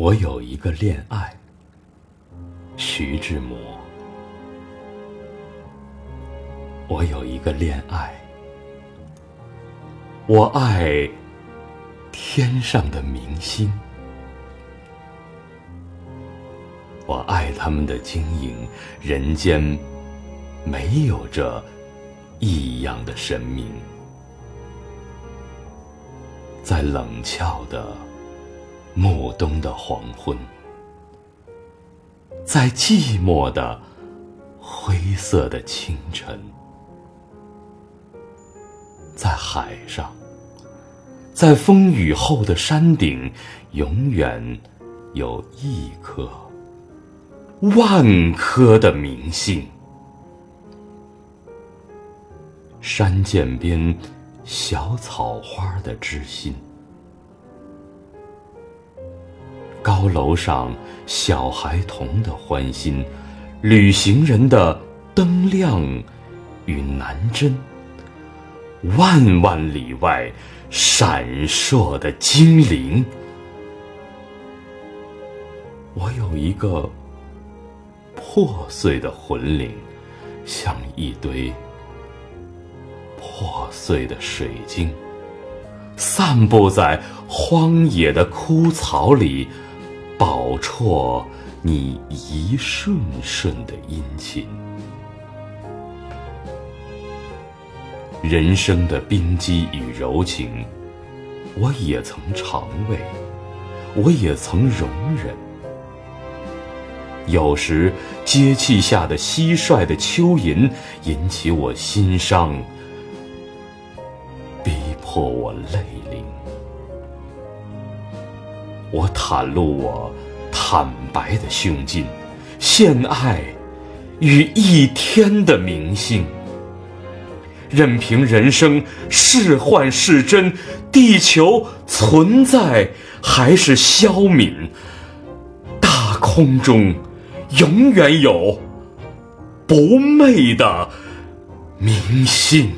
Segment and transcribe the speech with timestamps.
[0.00, 1.36] 我有一个恋爱，
[2.78, 3.58] 徐志摩。
[6.88, 8.18] 我有一个恋爱，
[10.26, 11.06] 我爱
[12.10, 13.70] 天上的明星，
[17.06, 18.56] 我爱他们的晶莹，
[19.02, 19.60] 人间
[20.64, 21.62] 没有这
[22.38, 23.66] 异样的神明，
[26.62, 27.94] 在冷峭的。
[28.94, 30.36] 暮冬的黄昏，
[32.44, 33.80] 在寂寞的
[34.58, 36.38] 灰色的清晨，
[39.14, 40.12] 在海上，
[41.32, 43.32] 在风雨后的山顶，
[43.72, 44.60] 永远
[45.14, 46.28] 有一颗、
[47.60, 49.66] 万颗的明星。
[52.80, 53.96] 山涧边，
[54.44, 56.54] 小草花的知心。
[60.00, 63.04] 高楼上，小孩童的欢心；
[63.60, 64.80] 旅行人的
[65.14, 65.82] 灯亮
[66.64, 67.52] 与南针；
[68.96, 70.32] 万万里外，
[70.70, 73.04] 闪烁的精灵。
[75.92, 76.88] 我有一个
[78.16, 79.70] 破碎的魂灵，
[80.46, 81.52] 像一堆
[83.18, 84.90] 破碎的水晶，
[85.98, 86.98] 散布在
[87.28, 89.46] 荒野的枯草里。
[90.20, 91.24] 饱啜
[91.62, 94.46] 你一瞬瞬的殷勤，
[98.22, 100.66] 人生的冰肌与柔情，
[101.58, 102.98] 我也曾尝味，
[103.94, 105.34] 我也曾容忍。
[107.26, 107.90] 有时
[108.26, 110.70] 街气下的蟋蟀的蚯蚓，
[111.04, 112.54] 引起我心伤，
[114.62, 116.22] 逼迫我泪淋。
[118.90, 120.12] 我袒露我
[120.50, 122.04] 坦白的胸襟，
[122.58, 123.40] 献爱
[124.18, 126.24] 与一天的明星，
[127.68, 130.52] 任凭人生是幻是真，
[130.90, 132.90] 地球存在
[133.22, 134.52] 还是消泯，
[135.80, 136.94] 大空中
[137.58, 138.60] 永远有
[139.66, 140.88] 不昧的
[141.78, 142.70] 明星。